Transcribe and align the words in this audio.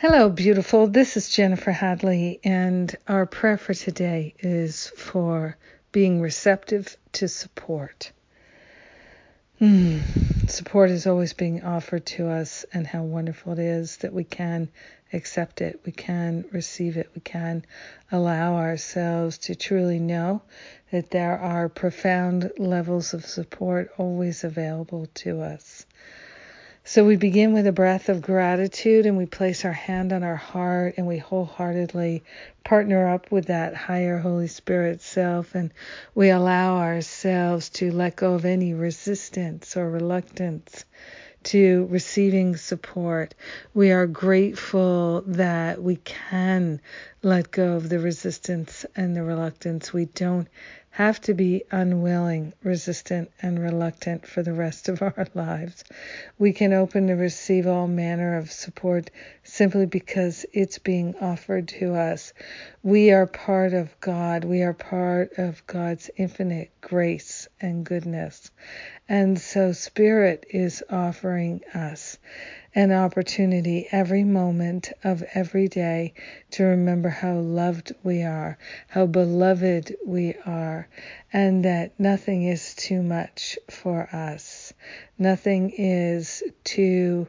Hello, 0.00 0.30
beautiful. 0.30 0.86
This 0.86 1.18
is 1.18 1.28
Jennifer 1.28 1.72
Hadley, 1.72 2.40
and 2.42 2.96
our 3.06 3.26
prayer 3.26 3.58
for 3.58 3.74
today 3.74 4.32
is 4.38 4.86
for 4.96 5.58
being 5.92 6.22
receptive 6.22 6.96
to 7.12 7.28
support. 7.28 8.10
Mm. 9.60 10.48
Support 10.48 10.88
is 10.88 11.06
always 11.06 11.34
being 11.34 11.62
offered 11.64 12.06
to 12.16 12.30
us, 12.30 12.64
and 12.72 12.86
how 12.86 13.02
wonderful 13.02 13.52
it 13.52 13.58
is 13.58 13.98
that 13.98 14.14
we 14.14 14.24
can 14.24 14.70
accept 15.12 15.60
it, 15.60 15.82
we 15.84 15.92
can 15.92 16.46
receive 16.50 16.96
it, 16.96 17.10
we 17.14 17.20
can 17.20 17.66
allow 18.10 18.54
ourselves 18.54 19.36
to 19.36 19.54
truly 19.54 19.98
know 19.98 20.40
that 20.92 21.10
there 21.10 21.38
are 21.38 21.68
profound 21.68 22.52
levels 22.56 23.12
of 23.12 23.26
support 23.26 23.90
always 23.98 24.44
available 24.44 25.08
to 25.16 25.42
us. 25.42 25.84
So 26.82 27.04
we 27.04 27.16
begin 27.16 27.52
with 27.52 27.66
a 27.66 27.72
breath 27.72 28.08
of 28.08 28.22
gratitude 28.22 29.04
and 29.04 29.18
we 29.18 29.26
place 29.26 29.66
our 29.66 29.72
hand 29.72 30.14
on 30.14 30.22
our 30.22 30.36
heart 30.36 30.94
and 30.96 31.06
we 31.06 31.18
wholeheartedly 31.18 32.22
partner 32.64 33.06
up 33.08 33.30
with 33.30 33.46
that 33.46 33.74
higher 33.74 34.18
Holy 34.18 34.46
Spirit 34.46 35.02
self 35.02 35.54
and 35.54 35.72
we 36.14 36.30
allow 36.30 36.78
ourselves 36.78 37.68
to 37.70 37.92
let 37.92 38.16
go 38.16 38.32
of 38.32 38.46
any 38.46 38.72
resistance 38.72 39.76
or 39.76 39.90
reluctance 39.90 40.86
to 41.42 41.86
receiving 41.90 42.56
support. 42.56 43.34
We 43.74 43.92
are 43.92 44.06
grateful 44.06 45.22
that 45.26 45.82
we 45.82 45.96
can 45.96 46.80
let 47.22 47.50
go 47.50 47.74
of 47.74 47.90
the 47.90 47.98
resistance 47.98 48.86
and 48.96 49.14
the 49.14 49.22
reluctance. 49.22 49.92
We 49.92 50.06
don't 50.06 50.48
have 50.90 51.20
to 51.20 51.34
be 51.34 51.62
unwilling, 51.70 52.52
resistant, 52.64 53.30
and 53.40 53.58
reluctant 53.58 54.26
for 54.26 54.42
the 54.42 54.52
rest 54.52 54.88
of 54.88 55.00
our 55.00 55.26
lives. 55.34 55.84
We 56.38 56.52
can 56.52 56.72
open 56.72 57.06
to 57.06 57.14
receive 57.14 57.66
all 57.66 57.86
manner 57.86 58.36
of 58.36 58.50
support 58.50 59.10
simply 59.44 59.86
because 59.86 60.44
it's 60.52 60.78
being 60.78 61.14
offered 61.20 61.68
to 61.68 61.94
us. 61.94 62.32
We 62.82 63.12
are 63.12 63.26
part 63.26 63.72
of 63.72 63.98
God. 64.00 64.44
We 64.44 64.62
are 64.62 64.74
part 64.74 65.38
of 65.38 65.64
God's 65.66 66.10
infinite 66.16 66.70
grace 66.80 67.46
and 67.60 67.84
goodness. 67.84 68.50
And 69.08 69.38
so 69.38 69.72
Spirit 69.72 70.44
is 70.50 70.82
offering 70.90 71.62
us 71.72 72.18
an 72.74 72.92
opportunity 72.92 73.88
every 73.90 74.22
moment 74.22 74.92
of 75.02 75.24
every 75.34 75.66
day 75.66 76.14
to 76.50 76.62
remember 76.62 77.08
how 77.08 77.34
loved 77.34 77.92
we 78.04 78.22
are, 78.22 78.56
how 78.88 79.06
beloved 79.06 79.96
we 80.06 80.34
are, 80.46 80.88
and 81.32 81.64
that 81.64 81.98
nothing 81.98 82.44
is 82.44 82.74
too 82.74 83.02
much 83.02 83.58
for 83.68 84.08
us. 84.14 84.72
Nothing 85.18 85.70
is 85.70 86.42
too 86.62 87.26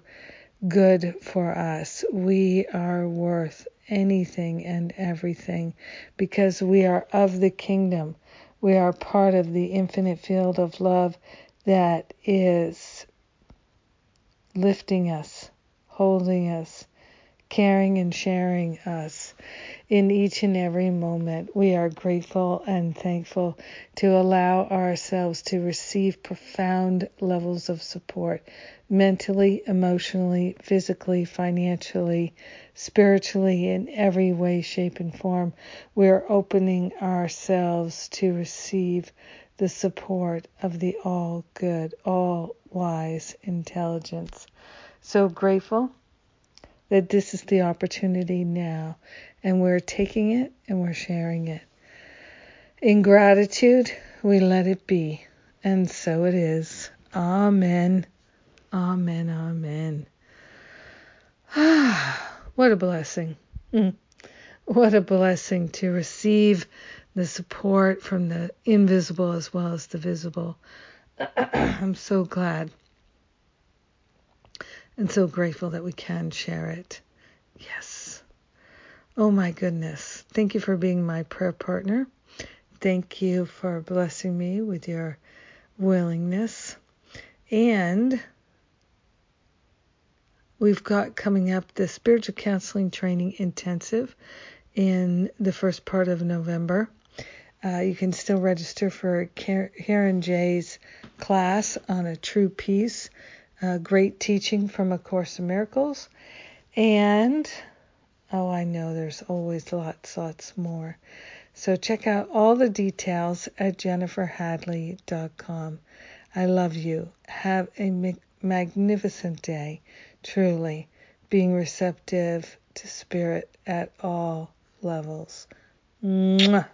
good 0.67 1.15
for 1.21 1.57
us. 1.57 2.05
We 2.13 2.67
are 2.67 3.07
worth 3.07 3.67
anything 3.89 4.65
and 4.65 4.93
everything 4.95 5.73
because 6.17 6.61
we 6.61 6.85
are 6.85 7.07
of 7.11 7.39
the 7.39 7.49
kingdom. 7.49 8.15
We 8.61 8.75
are 8.77 8.93
part 8.93 9.33
of 9.33 9.53
the 9.53 9.65
infinite 9.65 10.19
field 10.19 10.59
of 10.59 10.79
love 10.79 11.17
that 11.65 12.13
is 12.23 13.00
lifting 14.55 15.09
us, 15.09 15.49
holding 15.87 16.49
us, 16.49 16.85
caring 17.51 17.97
and 17.97 18.15
sharing 18.15 18.79
us 18.85 19.33
in 19.89 20.09
each 20.09 20.41
and 20.41 20.55
every 20.55 20.89
moment. 20.89 21.53
We 21.53 21.75
are 21.75 21.89
grateful 21.89 22.63
and 22.65 22.97
thankful 22.97 23.57
to 23.97 24.15
allow 24.15 24.67
ourselves 24.67 25.41
to 25.43 25.59
receive 25.59 26.23
profound 26.23 27.09
levels 27.19 27.67
of 27.67 27.81
support 27.83 28.41
mentally, 28.89 29.63
emotionally, 29.67 30.55
physically, 30.61 31.25
financially, 31.25 32.33
spiritually, 32.73 33.69
in 33.69 33.89
every 33.89 34.31
way, 34.31 34.61
shape, 34.61 34.99
and 34.99 35.13
form. 35.17 35.53
We're 35.95 36.25
opening 36.29 36.93
ourselves 37.01 38.07
to 38.09 38.33
receive 38.33 39.11
the 39.61 39.69
support 39.69 40.47
of 40.63 40.79
the 40.79 40.97
all 41.03 41.45
good, 41.53 41.93
all 42.03 42.55
wise 42.71 43.35
intelligence. 43.43 44.47
So 45.01 45.29
grateful 45.29 45.91
that 46.89 47.09
this 47.09 47.35
is 47.35 47.43
the 47.43 47.61
opportunity 47.61 48.43
now, 48.43 48.97
and 49.43 49.61
we're 49.61 49.79
taking 49.79 50.31
it 50.31 50.51
and 50.67 50.81
we're 50.81 50.95
sharing 50.95 51.47
it. 51.47 51.61
In 52.81 53.03
gratitude, 53.03 53.91
we 54.23 54.39
let 54.39 54.65
it 54.65 54.87
be, 54.87 55.23
and 55.63 55.87
so 55.87 56.23
it 56.23 56.33
is. 56.33 56.89
Amen. 57.13 58.07
Amen. 58.73 59.29
Amen. 59.29 60.07
Ah, 61.55 62.39
what 62.55 62.71
a 62.71 62.75
blessing. 62.75 63.37
Mm. 63.71 63.93
What 64.71 64.93
a 64.93 65.01
blessing 65.01 65.67
to 65.67 65.91
receive 65.91 66.65
the 67.13 67.25
support 67.25 68.01
from 68.01 68.29
the 68.29 68.51
invisible 68.63 69.33
as 69.33 69.53
well 69.53 69.73
as 69.73 69.87
the 69.87 69.97
visible. 69.97 70.55
I'm 71.37 71.93
so 71.93 72.23
glad 72.23 72.71
and 74.95 75.11
so 75.11 75.27
grateful 75.27 75.71
that 75.71 75.83
we 75.83 75.91
can 75.91 76.31
share 76.31 76.69
it. 76.69 77.01
Yes. 77.59 78.23
Oh 79.17 79.29
my 79.29 79.51
goodness. 79.51 80.23
Thank 80.29 80.53
you 80.53 80.61
for 80.61 80.77
being 80.77 81.05
my 81.05 81.23
prayer 81.23 81.51
partner. 81.51 82.07
Thank 82.79 83.21
you 83.21 83.47
for 83.47 83.81
blessing 83.81 84.37
me 84.37 84.61
with 84.61 84.87
your 84.87 85.17
willingness. 85.79 86.77
And 87.51 88.23
we've 90.59 90.81
got 90.81 91.17
coming 91.17 91.51
up 91.51 91.73
the 91.73 91.89
spiritual 91.89 92.35
counseling 92.35 92.89
training 92.89 93.33
intensive 93.37 94.15
in 94.75 95.29
the 95.39 95.51
first 95.51 95.85
part 95.85 96.07
of 96.07 96.21
November. 96.21 96.89
Uh, 97.63 97.79
you 97.79 97.93
can 97.93 98.13
still 98.13 98.39
register 98.39 98.89
for 98.89 99.29
Karen 99.35 100.21
Jay's 100.21 100.79
class 101.19 101.77
on 101.87 102.05
a 102.05 102.15
true 102.15 102.49
peace. 102.49 103.09
Uh, 103.61 103.77
great 103.77 104.19
teaching 104.19 104.67
from 104.67 104.91
A 104.91 104.97
Course 104.97 105.37
in 105.37 105.45
Miracles. 105.45 106.09
And, 106.75 107.51
oh, 108.31 108.49
I 108.49 108.63
know 108.63 108.93
there's 108.93 109.21
always 109.23 109.71
lots, 109.71 110.17
lots 110.17 110.57
more. 110.57 110.97
So 111.53 111.75
check 111.75 112.07
out 112.07 112.29
all 112.31 112.55
the 112.55 112.69
details 112.69 113.49
at 113.59 113.77
jenniferhadley.com. 113.77 115.79
I 116.33 116.45
love 116.45 116.75
you. 116.75 117.09
Have 117.27 117.67
a 117.77 118.15
magnificent 118.41 119.41
day, 119.41 119.81
truly, 120.23 120.87
being 121.29 121.53
receptive 121.53 122.57
to 122.75 122.87
spirit 122.87 123.53
at 123.67 123.91
all 123.99 124.51
levels. 124.83 125.47
Mwah. 126.03 126.65